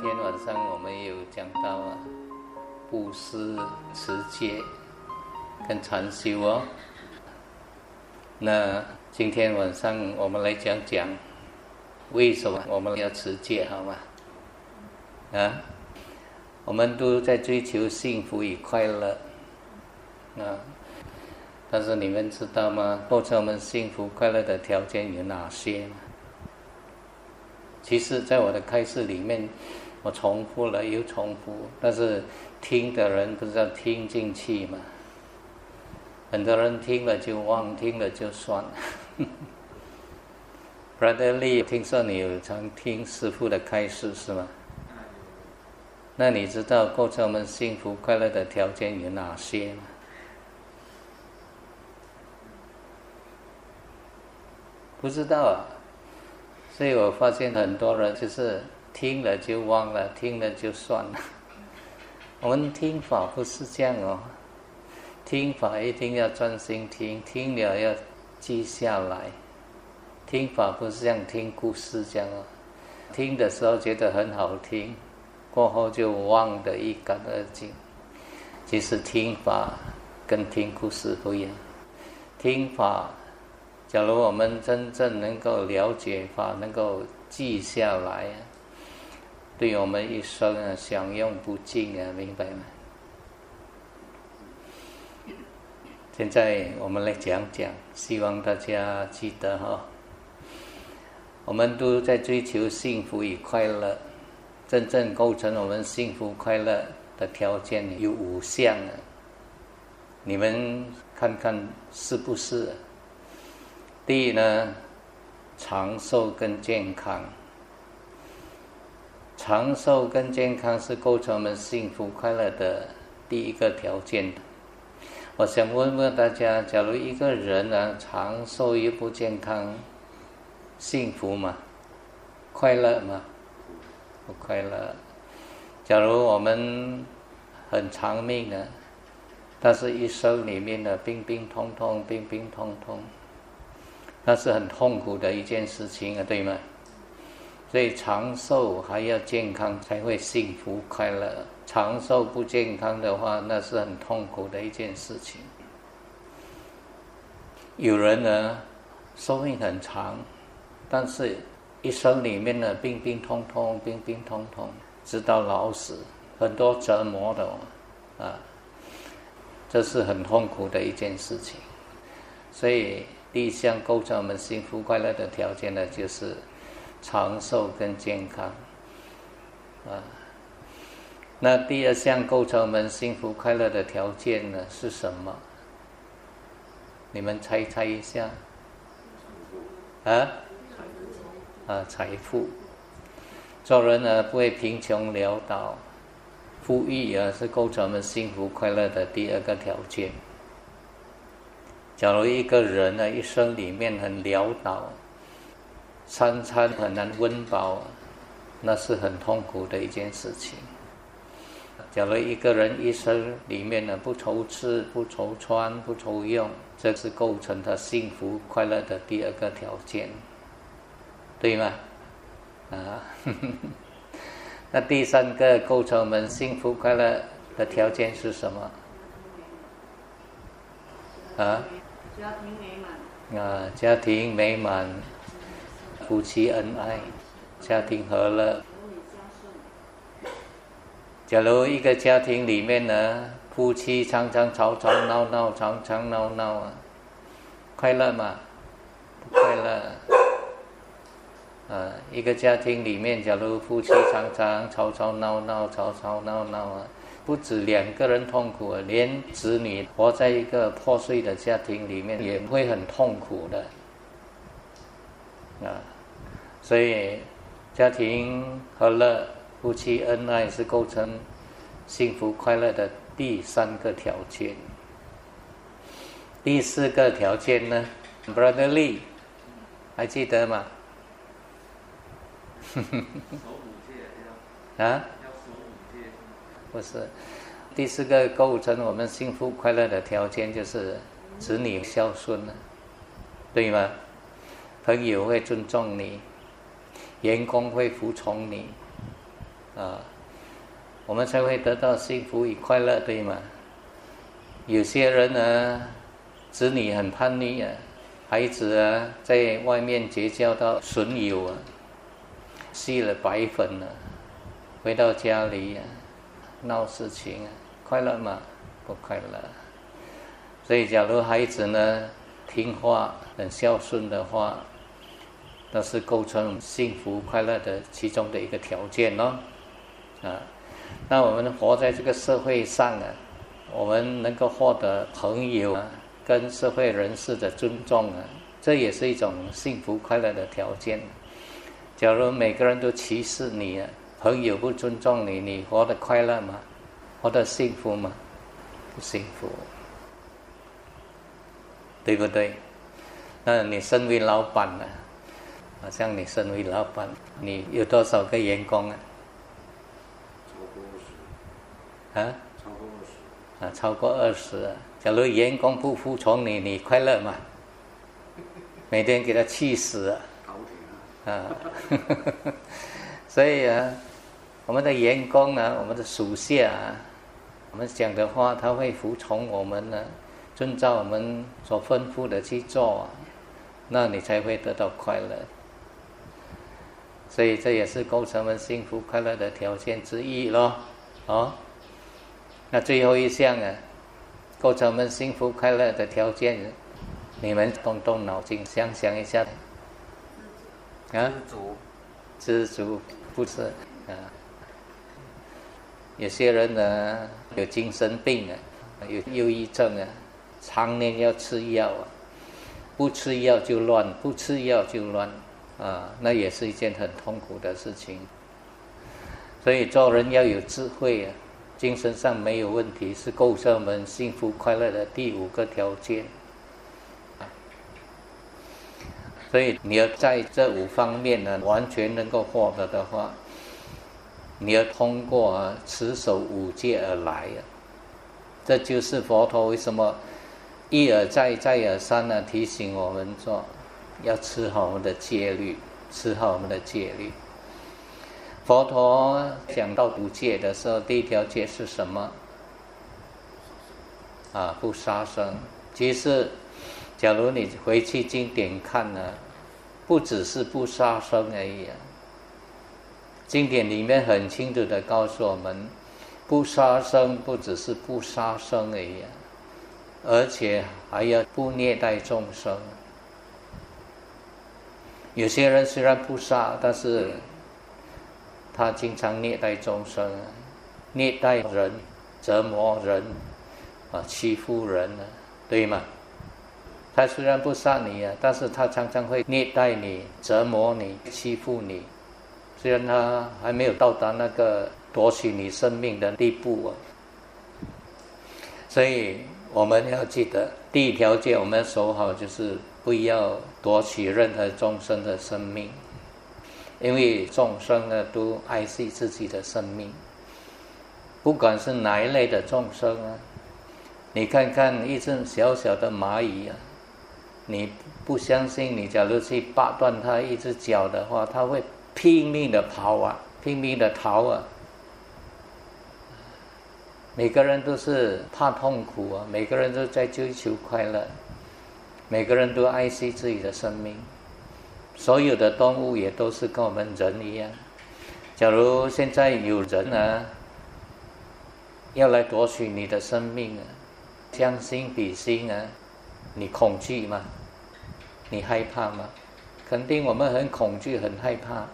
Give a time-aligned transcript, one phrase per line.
[0.00, 1.98] 天晚上我们有讲到啊，
[2.88, 3.58] 布施、
[3.92, 4.62] 持戒
[5.68, 6.62] 跟禅修哦。
[8.38, 11.08] 那今天晚上我们来讲讲
[12.12, 13.96] 为什么我们要持戒，好吗？
[15.32, 15.60] 啊，
[16.64, 19.18] 我们都在追求幸福与快乐
[20.38, 20.56] 啊，
[21.70, 23.00] 但是你们知道吗？
[23.08, 25.88] 构成我们幸福快乐的条件有哪些？
[27.82, 29.48] 其实，在我的开示里面，
[30.02, 32.22] 我重复了又重复，但是
[32.60, 34.78] 听的人不知道听进去嘛？
[36.30, 38.62] 很多人听了就忘，听了就算。
[41.00, 44.46] Brother Lee，听说你有常听师傅的开示是吗？
[46.16, 49.82] 那你知道构成我们幸福快乐的条件有哪些吗？
[55.00, 55.64] 不知道啊。
[56.76, 58.62] 所以我发现很多人就是
[58.98, 61.20] 听了就忘了，听了就算了。
[62.42, 64.18] 我们听法不是这样哦，
[65.24, 67.94] 听法一定要专心听，听了要
[68.40, 69.30] 记下来。
[70.26, 72.42] 听法不是像听故事这样哦，
[73.12, 74.96] 听的时候觉得很好听，
[75.52, 77.70] 过后就忘得一干二净。
[78.66, 79.74] 其实听法
[80.26, 81.50] 跟听故事不一样，
[82.36, 83.08] 听法。
[83.86, 88.26] 假如我们真正能够了解法，能够记下来，
[89.58, 92.62] 对我们一生啊享用不尽啊，明白吗？
[96.16, 99.84] 现在我们来讲讲，希望大家记得哈。
[101.44, 103.98] 我们都在追求幸福与快乐，
[104.68, 106.84] 真正构成我们幸福快乐
[107.16, 108.94] 的条件有五项啊。
[110.22, 110.84] 你们
[111.16, 112.76] 看看是不是？
[114.06, 114.72] 第一呢，
[115.56, 117.24] 长寿跟健康。
[119.38, 122.88] 长寿跟健康是构成我们幸福快乐的
[123.28, 124.32] 第一个条件。
[125.36, 129.76] 我想问问大家：，假如一个人呢，长寿又不健康，
[130.76, 131.56] 幸福吗？
[132.52, 133.22] 快乐吗？
[134.26, 134.96] 不快乐。
[135.84, 137.06] 假如我们
[137.70, 138.66] 很长命呢，
[139.60, 142.98] 但是一生里面的病病痛痛，病病痛痛。
[144.24, 146.58] 那是很痛苦的一件事情啊，对吗？
[147.70, 151.44] 所以长寿还要健康才会幸福快乐。
[151.66, 155.40] 长寿不健康的话，那是很痛苦的一件事情。
[157.76, 158.58] 有人呢，
[159.16, 160.16] 寿命很长，
[160.88, 161.36] 但是
[161.82, 164.70] 一生里面呢，病病痛痛，病病痛痛，
[165.04, 165.98] 直到老死，
[166.38, 167.46] 很多折磨的
[168.18, 168.40] 啊，
[169.68, 171.60] 这是很痛苦的一件事情。
[172.52, 173.04] 所以。
[173.30, 176.34] 第一项构成我们幸福快乐的条件呢，就是
[177.00, 178.46] 长寿跟健康
[179.86, 180.02] 啊。
[181.40, 185.36] 那第二项构成我们幸福快乐的条件呢是什么？
[187.12, 188.28] 你们猜猜一下
[190.04, 190.28] 啊？
[191.66, 192.48] 啊，财富。
[193.64, 195.76] 做人呢不会贫穷潦倒，
[196.62, 200.10] 富裕啊是构成我们幸福快乐的第二个条件。
[201.96, 204.90] 假如一个人呢一生里面很潦倒，
[206.08, 207.82] 三餐很难温饱，
[208.62, 210.58] 那是很痛苦的一件事情。
[211.90, 216.48] 假如一个人一生里面呢不愁吃不愁穿不愁用，
[216.78, 220.08] 这是构成他幸福快乐的第二个条件，
[221.38, 221.72] 对吗？
[222.70, 223.04] 啊，
[224.72, 227.22] 那第三个构成我们幸福快乐
[227.56, 228.70] 的条件是什么？
[231.36, 231.62] 啊？
[232.18, 234.88] 家庭美满啊，家庭美满，
[236.08, 237.00] 夫妻恩爱，
[237.60, 238.62] 家庭和乐。
[241.26, 246.72] 假如一个家庭里面呢，夫妻常常吵吵闹闹，常常闹闹啊，
[247.76, 248.36] 快乐吗？
[249.20, 249.82] 不快乐。
[251.68, 256.86] 啊，一个家庭里面，假如夫妻常常吵吵闹闹，吵吵闹闹啊。
[257.26, 263.66] 不止两个人痛苦，连子女活在一个破碎的家庭里面也会很痛苦的
[265.68, 265.76] 啊！
[266.68, 267.20] 所以，
[267.72, 269.26] 家庭和乐、
[269.62, 271.18] 夫妻恩爱是构成
[271.86, 274.54] 幸福快乐的第三个条件。
[276.44, 277.86] 第四个条件呢
[278.26, 278.98] ，Brother Lee，
[279.96, 280.66] 还记得吗？
[284.76, 285.06] 啊？
[286.70, 287.08] 不是，
[287.74, 290.98] 第四个构成我们幸福快乐的条件就是
[291.38, 292.52] 子女孝顺了，
[293.54, 293.88] 对吗？
[294.84, 296.20] 朋友会尊重你，
[297.22, 298.66] 员工会服从你，
[299.76, 299.98] 啊，
[301.06, 303.36] 我们才会得到幸福与快乐，对吗？
[304.66, 305.80] 有些人呢，
[306.50, 307.70] 子女很叛逆啊，
[308.28, 311.54] 孩子啊，在外面结交到损友啊，
[312.72, 313.86] 吸了白粉了，
[314.84, 315.82] 回到家里啊，
[316.62, 317.48] 闹事情啊，
[317.84, 318.38] 快乐吗？
[318.86, 319.40] 不快乐。
[320.64, 322.04] 所以，假如孩子呢
[322.46, 324.58] 听话、很孝顺的话，
[325.72, 329.38] 那是构成幸福快乐的其中的一个条件咯。
[330.22, 330.40] 啊，
[331.08, 333.06] 那我们活在这个社会上啊。
[333.70, 335.84] 我们能够获得朋友啊，
[336.26, 338.24] 跟社会人士的尊重啊，
[338.62, 341.02] 这也是一种幸福快乐的条件。
[341.94, 343.86] 假如每个人都歧视你，啊，
[344.20, 346.58] 朋友不尊重你，你活得快乐吗？
[347.20, 348.10] 活得幸福吗？
[348.96, 349.50] 不幸福，
[352.06, 352.54] 对不对？
[353.44, 354.84] 那你身为老板呢？
[355.80, 357.08] 好像你身为老板，
[357.40, 358.96] 你有多少个员工啊？
[360.50, 362.20] 超过二十。
[362.20, 362.34] 啊？
[362.62, 363.64] 超过二十。
[363.64, 364.74] 啊，超过二十。
[364.98, 367.34] 假如员工不服从你，你快乐吗？
[368.90, 370.20] 每天给他气死啊！
[371.26, 371.44] 啊，
[373.28, 373.92] 所以啊，
[374.66, 376.96] 我们的员工啊，我们的属下啊，
[377.70, 380.04] 我们讲的话，他会服从我们呢，
[380.56, 383.08] 遵照我们所吩咐的去做，啊
[383.90, 385.36] 那你才会得到快乐。
[387.38, 390.74] 所以这也是构成我们幸福快乐的条件之一咯，
[391.26, 391.52] 哦。
[392.72, 393.74] 那最后一项啊，
[394.60, 396.58] 构成我们幸福快乐的条件，
[397.40, 399.46] 你们动动脑筋想想一下。
[401.12, 401.30] 啊？
[401.30, 401.76] 知足。
[402.40, 403.00] 知足
[403.36, 403.62] 不是
[404.08, 404.18] 啊。
[406.16, 408.58] 有些人呢有精神病啊，
[409.08, 410.04] 有忧郁症啊，
[410.60, 412.02] 常年要吃药啊，
[412.96, 415.30] 不吃药就乱，不吃药就乱
[415.78, 418.20] 啊，那也是一件很痛苦的事情。
[419.64, 421.32] 所以做人要有智慧啊。
[421.78, 426.24] 精神上没有问题，是构成我们幸福快乐的第五个条件。
[429.52, 433.30] 所以你要在这五方面呢，完全能够获得的话，
[434.58, 437.62] 你要通过啊持守五戒而来啊。
[438.66, 440.16] 这就是佛陀为什么
[440.90, 443.64] 一而再、再而三的提醒我们说，
[444.22, 445.76] 要吃好我们的戒律，
[446.10, 447.32] 吃好我们的戒律。
[448.64, 452.30] 佛陀讲到五戒的时候，第一条戒是什么？
[454.52, 455.54] 啊，不杀生。
[455.94, 456.50] 其实，
[457.16, 459.34] 假如你回去经典看呢，
[460.06, 461.86] 不只是不杀生而已。
[463.46, 465.88] 经典里面很清楚的告诉我们，
[466.46, 469.22] 不杀生不只是不杀生而已，
[470.26, 472.76] 而且还要不虐待众生。
[475.38, 477.30] 有些人虽然不杀，但是。
[478.78, 480.30] 他经常虐待众生，
[481.12, 481.90] 虐待人，
[482.40, 483.20] 折磨人，
[484.12, 485.24] 啊，欺负人呢，
[485.68, 486.00] 对吗？
[487.16, 492.04] 他虽然不杀你啊，但是他常常会虐待你、折磨你、欺负你。
[492.80, 496.94] 虽然他还没有到达那个夺取你生命的地步啊，
[498.88, 499.38] 所以
[499.72, 502.78] 我们要记得，第一条戒我们要守好，就是
[503.08, 505.90] 不要夺取任何众生的生命。
[507.00, 510.12] 因为众生呢都爱惜自己的生命，
[511.42, 513.32] 不管是哪一类的众生啊，
[514.34, 516.76] 你看看一只小小的蚂蚁啊，
[517.64, 517.90] 你
[518.26, 518.94] 不相信？
[518.94, 521.82] 你假如去拔断它一只脚的话，它会
[522.14, 524.62] 拼命的跑啊，拼命的逃啊。
[527.36, 531.26] 每个人都是怕痛苦啊，每个人都在追求快乐，
[532.28, 534.16] 每个人都爱惜自己的生命。
[535.16, 537.70] 所有的动物也都是跟我们人一样。
[538.54, 540.44] 假如现在有人啊，
[542.14, 543.82] 要来夺取你的生命啊，
[544.52, 545.86] 将心比心啊，
[546.54, 547.40] 你恐惧吗？
[548.50, 549.28] 你害怕吗？
[549.88, 551.86] 肯定我们很恐惧、很害怕。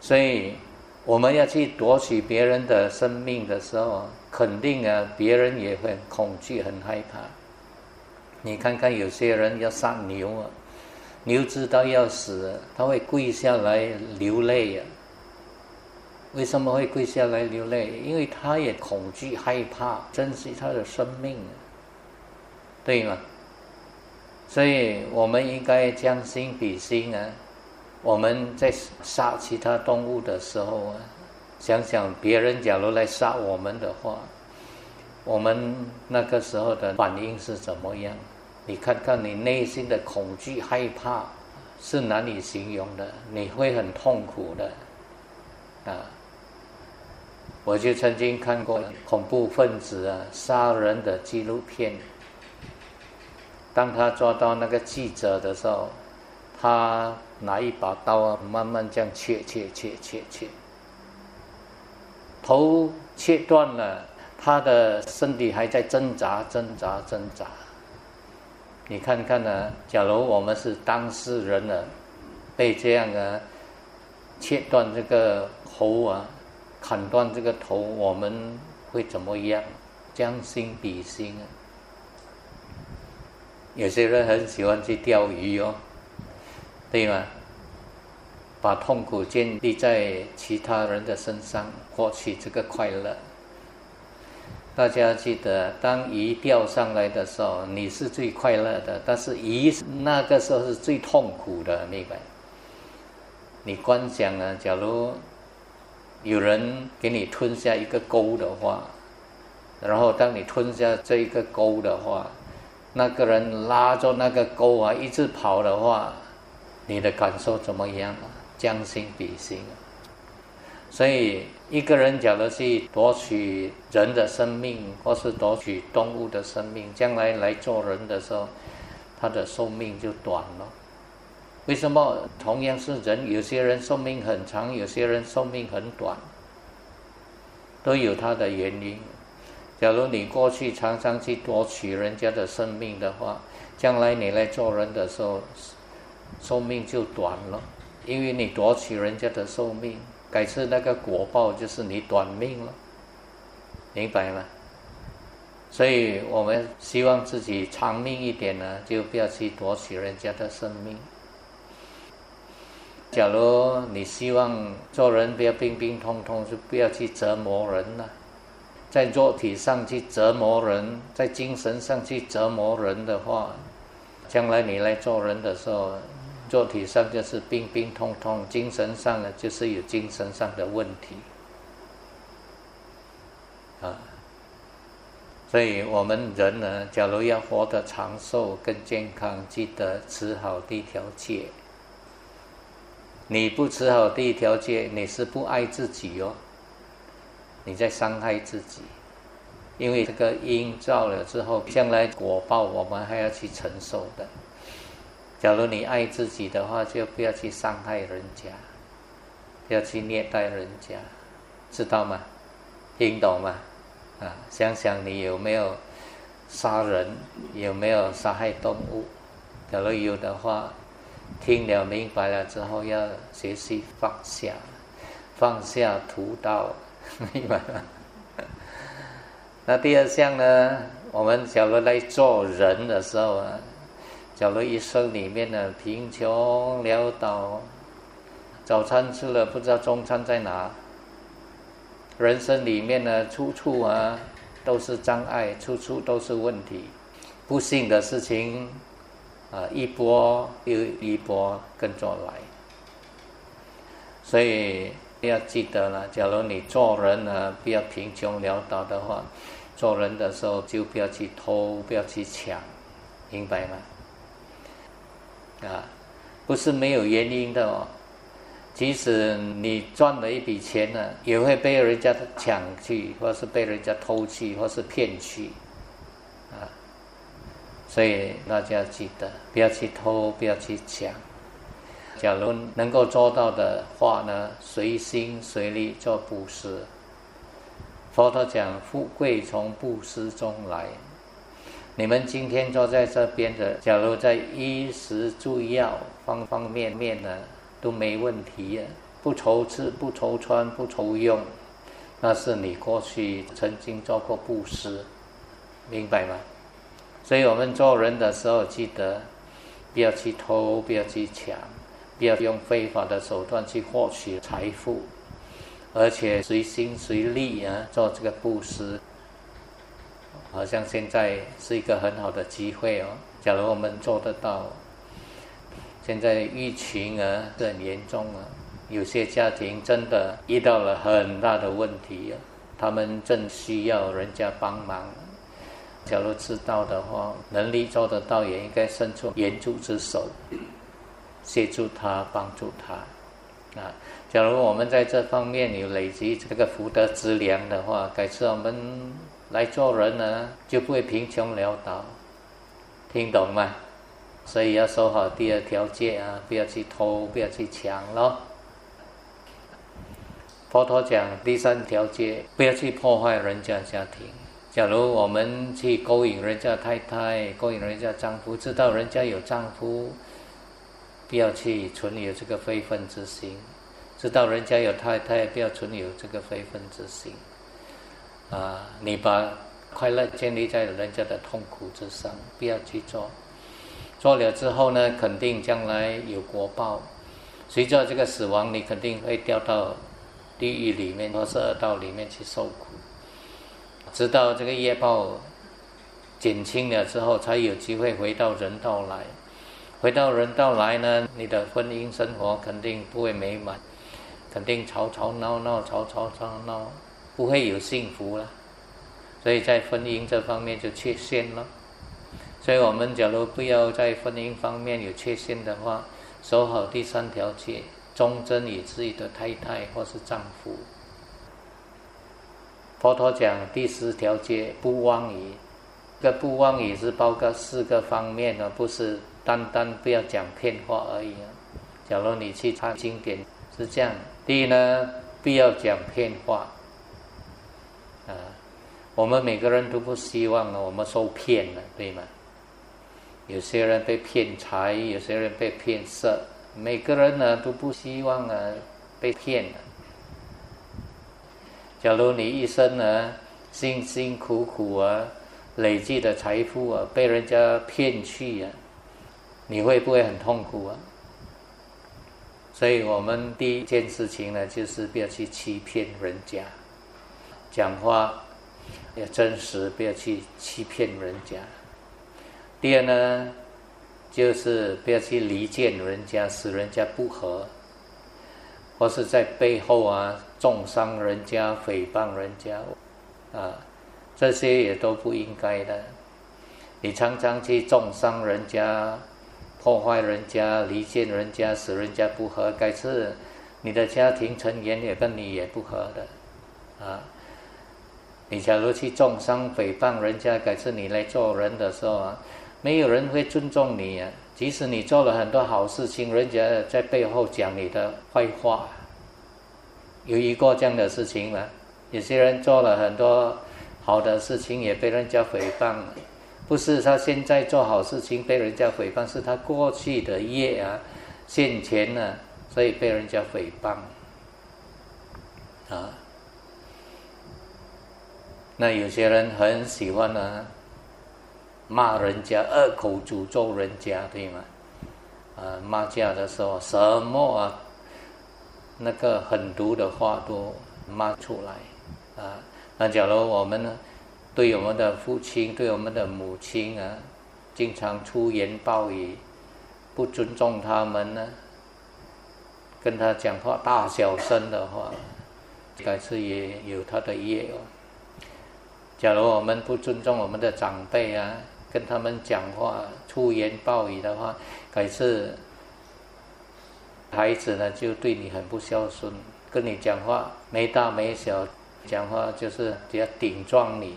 [0.00, 0.54] 所以
[1.04, 7.20] 我们要去夺取别人的生命的时候，肯定啊，别人也会恐惧、很害怕。
[8.42, 10.46] 你看看有些人要杀牛啊。
[11.24, 13.86] 牛知道要死，他会跪下来
[14.18, 14.82] 流泪呀。
[16.34, 18.00] 为什么会跪下来流泪？
[18.04, 21.36] 因为他也恐惧、害怕，珍惜他的生命，
[22.84, 23.16] 对吗？
[24.48, 27.24] 所以我们应该将心比心啊。
[28.02, 28.72] 我们在
[29.02, 30.96] 杀其他动物的时候啊，
[31.60, 34.18] 想想别人假如来杀我们的话，
[35.24, 35.76] 我们
[36.08, 38.12] 那个时候的反应是怎么样？
[38.66, 41.24] 你看看你内心的恐惧、害怕
[41.80, 44.70] 是难以形容的，你会很痛苦的，
[45.90, 46.06] 啊！
[47.64, 51.94] 我就曾经看过恐怖分子啊杀人的纪录片。
[53.74, 55.88] 当他抓到那个记者的时候，
[56.60, 60.46] 他拿一把刀啊，慢慢这样切切切切切，
[62.42, 64.06] 头切断了，
[64.38, 67.46] 他的身体还在挣扎挣扎挣扎。
[68.88, 69.72] 你看看呢？
[69.88, 71.84] 假如我们是当事人呢，
[72.56, 73.40] 被这样啊
[74.40, 76.26] 切断这个喉啊，
[76.80, 78.58] 砍断这个头，我们
[78.90, 79.62] 会怎么样？
[80.14, 81.44] 将心比心啊！
[83.74, 85.74] 有些人很喜欢去钓鱼哦，
[86.90, 87.24] 对吗？
[88.60, 93.16] 把痛苦建立在其他人的身上，获取这个快乐。
[94.74, 102.16] 大家记得，当鱼钓上来的时候，你是最快乐的；但是鱼那个时候是最痛苦的，明白？
[103.64, 105.12] 你观想啊，假如
[106.22, 108.84] 有人给你吞下一个钩的话，
[109.82, 112.30] 然后当你吞下这一个钩的话，
[112.94, 116.14] 那个人拉着那个钩啊，一直跑的话，
[116.86, 118.24] 你的感受怎么样啊？
[118.56, 119.58] 将心比心！
[120.88, 128.46] 所以一个人假如去夺取人的生命，或是夺取动物的生命，将来来做人的时候，
[129.18, 130.68] 他的寿命就短了。
[131.64, 132.28] 为什么？
[132.38, 136.14] 同样是人，有些人寿命很长，有些人寿命很短，
[137.82, 138.98] 都有他的原因。
[139.80, 143.40] 假如你过去常常去夺取人家的生命的话，
[143.78, 145.40] 将来你来做人的时候，
[146.38, 147.58] 寿命就短了，
[148.04, 149.96] 因为你夺取人家的寿命，
[150.32, 152.72] 改次那个果报就是你短命了，
[153.92, 154.42] 明白吗？
[155.70, 160.96] 所以我们希望自己长命一点呢，就不要去夺取人家的生命。
[163.10, 168.08] 假如你希望做人不要病病痛痛，就不要去折磨人了。
[168.90, 173.50] 在肉体上去折磨人，在精神上去折磨人的话，
[174.28, 175.92] 将来你来做人的时候，
[176.52, 181.16] 肉体上就是病病痛痛，精神上呢就是有精神上的问题
[183.80, 183.96] 啊。
[185.50, 191.46] 所以我们人呢，假如要活得长寿、更健康，记得持好第一条戒。
[193.28, 196.34] 你不吃好第一条戒，你是不爱自己哦。
[197.64, 198.82] 你在伤害自己，
[199.78, 204.26] 因为这个因造了之后，将来果报我们还要去承受的。
[205.42, 208.50] 假如你爱自己的话，就不要去伤害人家，
[209.66, 210.94] 不要去虐待人家，
[211.72, 212.20] 知道吗？
[212.96, 213.56] 听懂吗？
[214.20, 215.74] 啊，想想你有没有
[216.48, 217.08] 杀人，
[217.54, 219.04] 有没有杀害动物？
[219.72, 220.72] 假如有的话，
[221.44, 224.52] 听了明白了之后，要学习放下，
[225.36, 226.72] 放下屠刀。
[227.34, 227.82] 明白吗？
[229.66, 230.82] 那第二项呢？
[231.10, 233.58] 我们假如来做人的时候啊，
[234.34, 237.60] 假如一生里面呢贫穷潦倒，
[238.64, 240.70] 早餐吃了不知道中餐在哪，
[242.18, 244.18] 人生里面呢处处啊
[244.64, 246.84] 都是障碍，处处都是问题，
[247.46, 248.68] 不幸的事情
[249.50, 252.34] 啊一波又一波跟着来，
[254.22, 254.92] 所以。
[255.22, 259.22] 要记得了，假如你做人呢，不要贫穷潦倒的话，
[259.76, 262.58] 做人的时候就不要去偷，不要去抢，
[263.30, 263.76] 明白吗？
[265.62, 265.84] 啊，
[266.46, 267.86] 不是没有原因的哦。
[268.74, 275.50] 即使你赚了一笔钱呢，也会被人家抢去，或是被人家偷去，或是骗去，
[276.50, 276.64] 啊。
[277.88, 281.10] 所以大家记得，不要去偷，不要去抢。
[282.18, 286.78] 假如能够做到的话呢，随心随力做布施。
[288.14, 290.86] 佛陀讲，富贵从布施中来。
[291.96, 297.38] 你们今天坐在这边的，假如在衣食住药方方面面呢
[297.80, 298.80] 都没问题，
[299.22, 301.38] 不愁吃不愁穿不愁用，
[302.20, 305.04] 那是你过去曾经做过布施，
[305.90, 306.36] 明白吗？
[307.24, 309.20] 所以我们做人的时候，记得
[309.92, 311.56] 不要去偷，不要去抢。
[312.18, 315.00] 不要用非法的手段去获取财富，
[315.92, 319.00] 而且随心随力啊做这个布施，
[320.52, 323.06] 好像现在是一个很好的机会哦。
[323.40, 324.66] 假如我们做得到，
[326.06, 328.44] 现在疫情啊很严重啊，
[328.88, 332.36] 有些家庭真的遇到了很大的问题啊，
[332.78, 335.08] 他们正需要人家帮忙。
[336.04, 340.28] 假如知道的话，能力做得到，也应该伸出援助之手。
[341.44, 342.94] 协助他，帮助他，
[343.80, 343.90] 啊。
[344.32, 349.12] 假如我们在这方面有累积这个福德资粮的话，改次我们
[349.52, 352.04] 来做人呢，就不会贫穷潦倒。
[353.12, 353.74] 听懂吗？
[354.44, 358.38] 所以要守好第二条戒啊，不要去偷，不要去抢咯。
[360.70, 364.26] 佛陀讲第三条戒，不要去破坏人家家庭。
[364.70, 370.12] 假如我们去勾引人家太太，勾引人家丈夫，知道人家有丈夫，
[371.28, 373.50] 不要去存有这个非分之心；
[374.18, 377.34] 知道人家有太太，不要存有这个非分之心。
[378.52, 379.48] 啊，你把
[379.94, 383.30] 快乐建立在人家的痛苦之上，不要去做。
[384.18, 387.00] 做了之后呢，肯定将来有果报。
[387.70, 389.94] 随着这个死亡，你肯定会掉到
[390.58, 392.88] 地狱里面或是恶道里面去受苦。
[394.12, 395.40] 直到这个业报
[396.38, 399.24] 减轻了之后，才有机会回到人道来。
[400.02, 403.80] 回到人道来呢，你的婚姻生活肯定不会美满，
[404.52, 406.92] 肯定吵吵闹闹，吵吵吵闹，
[407.36, 408.50] 不会有幸福了。
[409.42, 411.66] 所以在婚姻这方面就缺陷了。
[412.60, 416.04] 所以我们假如不要在婚姻方面有缺陷的话，
[416.42, 417.82] 守好第三条戒，
[418.14, 420.76] 忠贞于自己的太太或是丈夫。
[423.00, 425.54] 佛陀讲第十条戒不妄语，
[426.20, 431.34] 这不妄语是包括四个方面的，不是单单不要讲骗话而已。
[432.08, 433.38] 假如你去看经典
[433.76, 434.12] 是这样，
[434.46, 435.10] 第一呢，
[435.42, 436.68] 不要讲骗话。
[439.14, 442.22] 我们每个人都不希望我们受骗了，对吗？
[443.46, 446.40] 有些人被骗财，有些人被骗色，
[446.74, 448.56] 每个人呢都不希望啊
[449.20, 449.78] 被骗了。
[452.02, 453.32] 假如你一生呢
[453.70, 455.26] 辛辛苦苦啊
[455.76, 458.70] 累积的财富啊被人家骗去啊，
[459.66, 460.96] 你会不会很痛苦啊？
[462.72, 466.62] 所以我们第一件事情呢，就是不要去欺骗人家，
[467.70, 468.42] 讲话
[469.14, 471.56] 要真实，不要去欺骗人家。
[472.80, 473.52] 第二呢，
[474.30, 477.66] 就是不要去离间人家，使人家不和。
[478.98, 482.78] 或是在背后啊，重伤人家、诽谤人家，
[483.52, 483.74] 啊，
[484.36, 486.04] 这些也都不应该的。
[487.00, 489.18] 你常常去重伤人家、
[489.82, 493.34] 破坏人家、离间人家，使人家不和，该是
[493.80, 497.24] 你的家庭成员也跟你也不和的，啊。
[498.52, 502.38] 你假如去重伤、诽谤人家，改次你来做人的时候啊，
[502.82, 504.28] 没有人会尊重你啊。
[504.54, 508.88] 即使你做了很多好事情，人家在背后讲你的坏话，
[510.26, 511.64] 有一个这样的事情吗？
[512.10, 513.56] 有些人做了很多
[514.04, 515.94] 好的事情，也被人家诽谤。
[516.68, 521.00] 不是他现在做好事情被人家诽谤，是他过去的业啊
[521.46, 522.34] 现前呢，
[522.68, 523.94] 所以被人家诽谤。
[525.88, 526.10] 啊，
[528.76, 530.66] 那有些人很喜欢呢。
[531.88, 534.60] 骂人家，恶口诅咒人家，对吗？
[535.56, 537.80] 啊，骂架的时候，什么啊，
[538.96, 540.74] 那个狠毒的话都
[541.06, 542.56] 骂出来，啊，
[542.96, 543.98] 那假如我们呢，
[544.54, 547.18] 对我们的父亲、对我们的母亲啊，
[547.74, 549.36] 经常出言暴语，
[550.14, 551.46] 不尊重他们呢，
[553.04, 555.10] 跟他讲话大小声的话，
[556.02, 557.76] 该是也有他的业哦。
[559.22, 561.54] 假如我们不尊重我们的长辈啊。
[561.92, 564.56] 跟他们讲话粗言暴语的话，
[564.90, 565.58] 改次
[567.30, 569.30] 孩子呢就对你很不孝顺，
[569.70, 571.68] 跟你讲话没大没小，
[572.06, 574.16] 讲话就是只要顶撞你，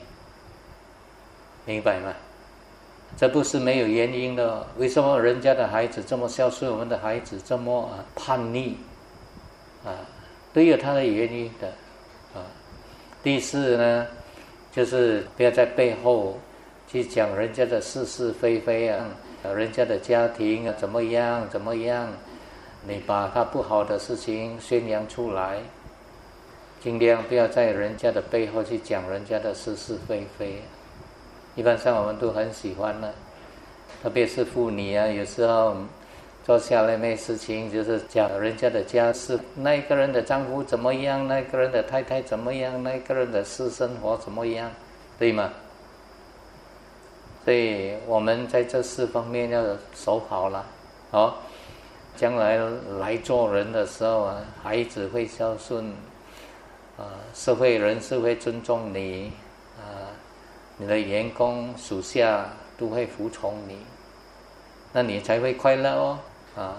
[1.66, 2.14] 明白吗？
[3.18, 4.66] 这不是没有原因的。
[4.78, 8.76] 为什么人家的孩子这么孝顺，我们的孩子这么叛逆？
[9.84, 10.00] 啊，
[10.54, 11.68] 都有他的原因的。
[12.34, 12.40] 啊，
[13.22, 14.08] 第四呢，
[14.76, 16.38] 就是不要在背后。
[16.88, 19.08] 去讲人家的是是非非啊，
[19.56, 22.08] 人家的家庭啊怎么样怎么样？
[22.88, 25.58] 你把他不好的事情宣扬出来，
[26.80, 30.62] 尽量不要在人家的背后去讲人家的是是非非。
[31.56, 33.12] 一般上我们都很喜欢的，
[34.04, 35.76] 特别是妇女啊，有时候
[36.46, 44.70] 做下来没事情，就是讲人家的家事，那一个人的丈夫怎么样，那个人的太太怎么样，那个人的私生活怎么样，
[45.18, 45.52] 对吗？
[47.44, 49.64] 所以我们在这四方面要
[49.96, 50.64] 守好了，
[51.10, 51.38] 好，
[52.16, 52.60] 将来
[53.00, 55.86] 来做人的时候啊，孩子会孝顺，
[56.96, 59.32] 啊，社会人士会尊重你，
[59.80, 60.14] 啊，
[60.78, 62.46] 你的员工属下
[62.78, 63.80] 都会服从你，
[64.94, 66.20] 那你才会快乐哦，
[66.56, 66.76] 啊，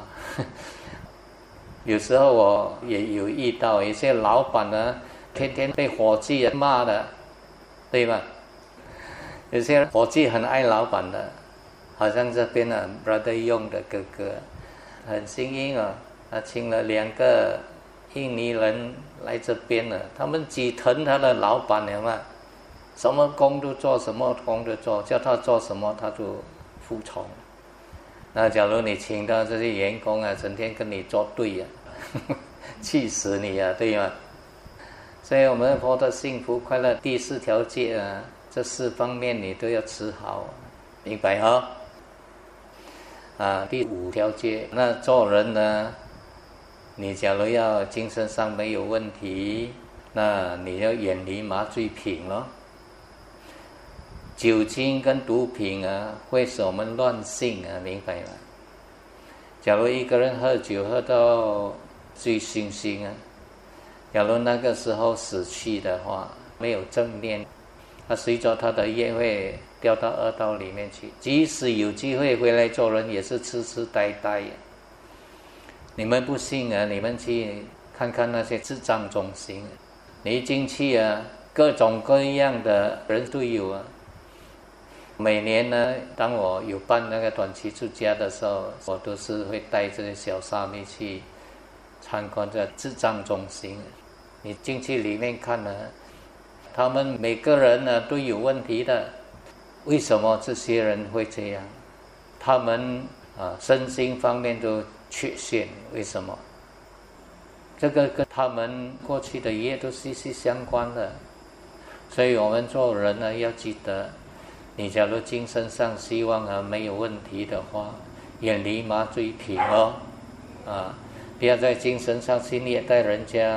[1.84, 4.96] 有时候我也有遇到一些老板呢，
[5.34, 7.06] 天天被伙计骂的，
[7.90, 8.20] 对吧？
[9.50, 11.30] 有些伙计很爱老板的，
[11.96, 14.24] 好像这边的 brother 用的哥哥，
[15.06, 15.94] 很幸运啊，
[16.30, 17.60] 他请了两个
[18.14, 22.18] 印尼人来这边了，他们几疼他的老板了嘛，
[22.96, 26.42] 什么工都做，什么工都做，叫他做什么他就
[26.80, 27.24] 服从。
[28.38, 31.64] 那假如你请到这些员工啊，整天跟你作对呀，
[32.83, 34.12] 气死你呀，对吗？
[35.22, 40.44] 所以我们活得幸福快乐第四条戒啊，这四方面你都要持好，
[41.03, 41.66] 明白哈？
[43.38, 45.94] 啊，第五条戒，那做人呢，
[46.94, 49.72] 你假如要精神上没有问题，
[50.12, 52.46] 那你要远离麻醉品咯。
[54.37, 58.29] 酒精跟毒品啊，会使我们乱性啊，明白吗？
[59.62, 61.72] 假如一个人喝酒喝到
[62.14, 63.11] 醉醺醺啊，
[64.12, 67.46] 假如那个时候死去的话，没有正念，
[68.07, 71.09] 他随着他的业会掉到恶道里面去。
[71.18, 74.42] 即使有机会回来做人，也是痴痴呆呆。
[75.94, 76.85] 你们不信啊？
[76.85, 77.64] 你们去
[77.96, 79.64] 看看那些智障中心，
[80.22, 81.22] 你一进去啊，
[81.55, 83.83] 各种各样的人都有啊。
[85.18, 91.22] 每年呢，当我有办那个短期住家的时候，我都是会带这些小沙弥去
[92.02, 93.81] 参观这智障中心。
[94.42, 95.74] 你进去里面看呢，
[96.74, 99.09] 他们每个人呢都有问题的。
[99.87, 101.62] 为什么这些人会这样？
[102.38, 103.02] 他们
[103.38, 105.66] 啊，身心方面都缺陷。
[105.94, 106.38] 为什么？
[107.79, 111.11] 这个跟他们过去的业都息息相关的。
[112.11, 114.11] 所以我们做人呢，要记得。
[114.76, 117.94] 你假如精神上希望啊没有问题的话，
[118.40, 119.94] 远离麻醉品哦，
[120.66, 120.94] 啊，
[121.38, 123.48] 不要在精神上去虐待人家，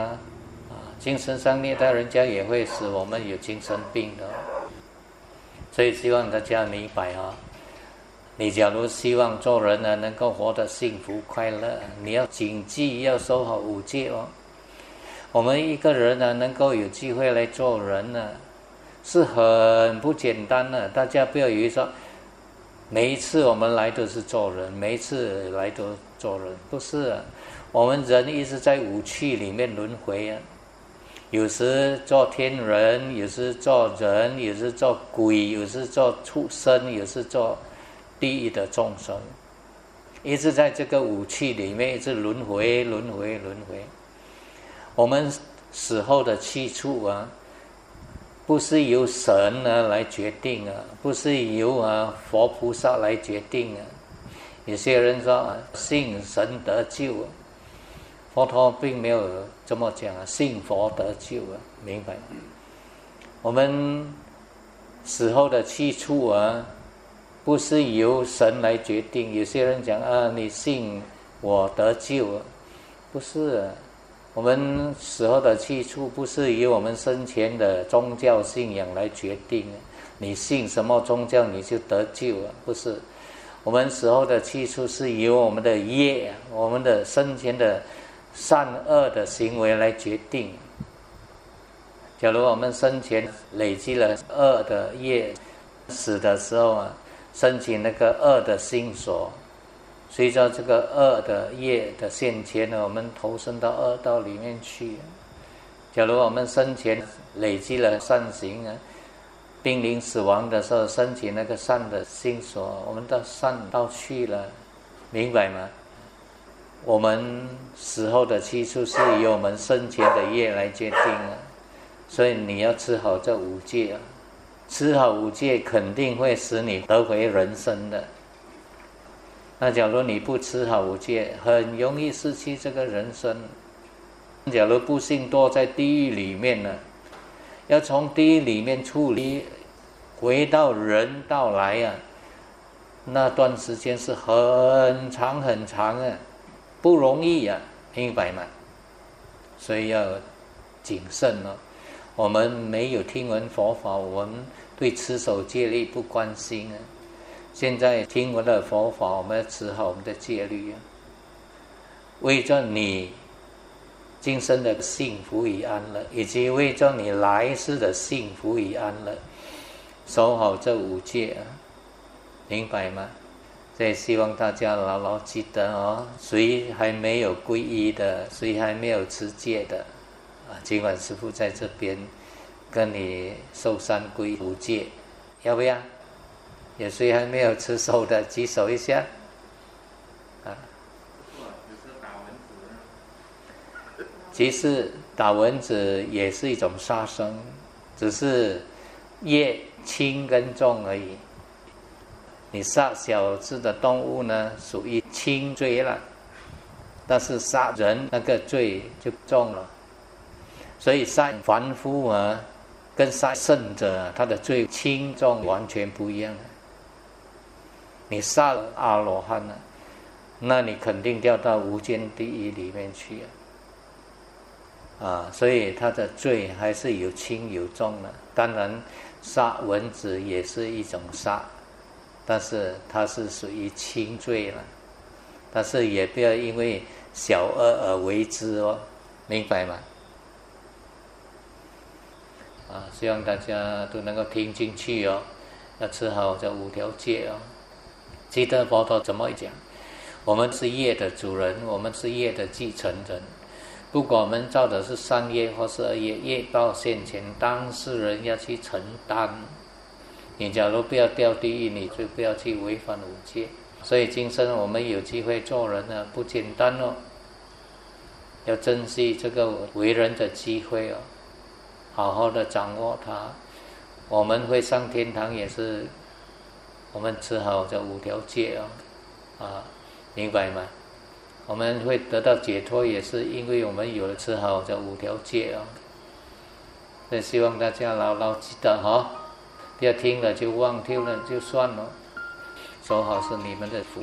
[0.69, 4.25] 啊，精神上虐待人家也会使我们有精神病的，
[5.73, 7.35] 所以希望大家明白啊。
[8.37, 14.25] 你假如希望做人呢能够活得幸福快乐，你要谨记要守好五戒哦。
[15.33, 18.29] 我们一个人呢能够有机会来做人呢。
[19.11, 21.89] 是很不简单的，大家不要以为说，
[22.91, 25.83] 每一次我们来都是做人，每一次来都
[26.19, 27.17] 做人，不是。
[27.71, 30.37] 我们人一直在五趣里面轮回啊，
[31.31, 37.57] 有时做天人，有时做人，有时做鬼，有时做畜生，有时做
[38.19, 39.17] 地狱的众生，
[40.21, 43.83] 一直在这个五趣里面一直轮回，轮回，轮回。
[44.93, 45.33] 我们
[45.71, 47.27] 死后的去处啊。
[48.49, 53.81] 不是由神呢来决定啊，不是由啊佛菩萨来决定啊。
[54.65, 57.13] 有些人说啊信神得救，
[58.33, 59.29] 佛陀并没有
[59.67, 62.17] 这么讲啊，信佛得救啊，明白？
[63.43, 64.11] 我们
[65.03, 66.65] 死后的去处啊，
[67.45, 69.31] 不是由神来决定。
[69.35, 70.99] 有些人讲啊，你信
[71.41, 72.41] 我得救，
[73.13, 73.69] 不是。
[74.39, 79.65] 我们死后的去处不是以我们生前的宗教信仰来决定，
[80.17, 82.95] 你信什么宗教你就得救了，不是。
[83.65, 87.83] 我们死后的去处是由我们的业、我们的生前的
[88.33, 90.53] 善恶的行为来决定。
[92.17, 95.33] 假如我们生前累积了恶的业，
[95.89, 96.93] 死的时候啊，
[97.33, 99.29] 申请那个恶的心所。
[100.09, 104.95] 随着这个恶的业的现前呢，我们投身到恶道里面去。
[105.93, 107.01] 假如我们生前
[107.35, 108.73] 累积了善行啊，
[109.61, 114.45] 濒临死亡的时候升起那个善的心所，我们到善道去了，
[115.11, 115.69] 明白吗？
[116.85, 121.37] 我们死后的去处是由我们生前的业来决定的，
[122.07, 123.99] 所以你要吃好这五戒啊，
[124.67, 128.03] 吃好五戒肯定会使你得回人生的。
[129.59, 133.37] 那假如你不吃好五戒，很容易失去这个人生。
[134.51, 136.73] 假如不幸堕在地狱里面呢，
[137.67, 139.43] 要从地狱里面处理，
[140.19, 141.93] 回到人道来呀，
[143.03, 146.17] 那段时间是很长很长啊，
[146.81, 147.59] 不容易呀，
[147.93, 148.41] 明白吗？
[149.57, 150.05] 所以要
[150.81, 151.53] 谨慎哦。
[152.15, 154.33] 我们没有听闻佛法，我们
[154.77, 156.75] 对持守戒律不关心啊。
[157.59, 160.79] 现在听闻了佛法，我们要持好我们的戒律啊，
[162.21, 163.11] 为着你
[164.21, 169.17] 今生的幸福与安乐，以及为着你来世的幸福与安乐，
[170.07, 171.43] 守好这五戒啊，
[172.47, 173.09] 明白吗？
[173.77, 179.79] 所以希望大家牢牢记得哦，谁还没有皈依的，谁还没有持戒的，
[180.49, 181.97] 啊，今晚师傅在这边
[182.71, 184.85] 跟你受三皈五戒，
[185.43, 185.75] 要不要？
[186.79, 189.03] 有谁还没有持手的，举手一下。
[190.45, 190.55] 啊。
[194.31, 197.37] 其实打蚊子也是一种杀生，
[197.97, 198.61] 只是
[199.23, 201.17] 业轻跟重而已。
[202.51, 205.99] 你杀小只的动物呢，属于轻罪了，
[207.05, 209.67] 但是杀人那个罪就重了。
[210.79, 212.39] 所以杀凡夫啊，
[212.95, 216.33] 跟杀圣者，他的罪轻重完全不一样。
[218.09, 219.55] 你杀了阿罗汉呢，
[220.39, 223.21] 那你肯定掉到无间地狱里面去
[224.99, 225.07] 啊！
[225.07, 228.13] 啊，所以他的罪还是有轻有重的。
[228.35, 228.83] 当然，
[229.21, 231.41] 杀蚊子也是一种杀。
[232.25, 234.61] 但是它是属于轻罪了，
[235.51, 238.77] 但是也不要因为小恶而为之哦，
[239.25, 239.79] 明白吗？
[242.71, 245.23] 啊，希望大家都能够听进去哦，
[245.79, 247.41] 要吃好这五条戒哦。
[248.29, 249.51] 记得佛陀怎么讲？
[250.23, 253.21] 我们是业的主人，我们是业的继承人。
[253.91, 259.33] 不管我们造的是善业或是恶业，业报现前，当事人要去承担。
[260.37, 263.47] 你假如不要掉地狱，你就不要去违反五戒。
[263.81, 266.93] 所以今生我们有机会做人呢，不简单哦。
[268.45, 270.97] 要珍惜这个为人的机会哦，
[271.95, 273.31] 好好的掌握它。
[274.07, 275.87] 我们会上天堂也是，
[276.91, 278.65] 我们吃好这五条戒哦，
[279.43, 279.63] 啊，
[280.15, 280.63] 明白吗？
[281.45, 285.65] 我们会得到解脱，也是因为我们有了吃好这五条戒哦。
[287.09, 289.11] 所以希望大家牢牢记得哈。
[289.79, 291.89] 不要听了就忘，掉了就算了，
[292.83, 294.01] 守好是你们的福。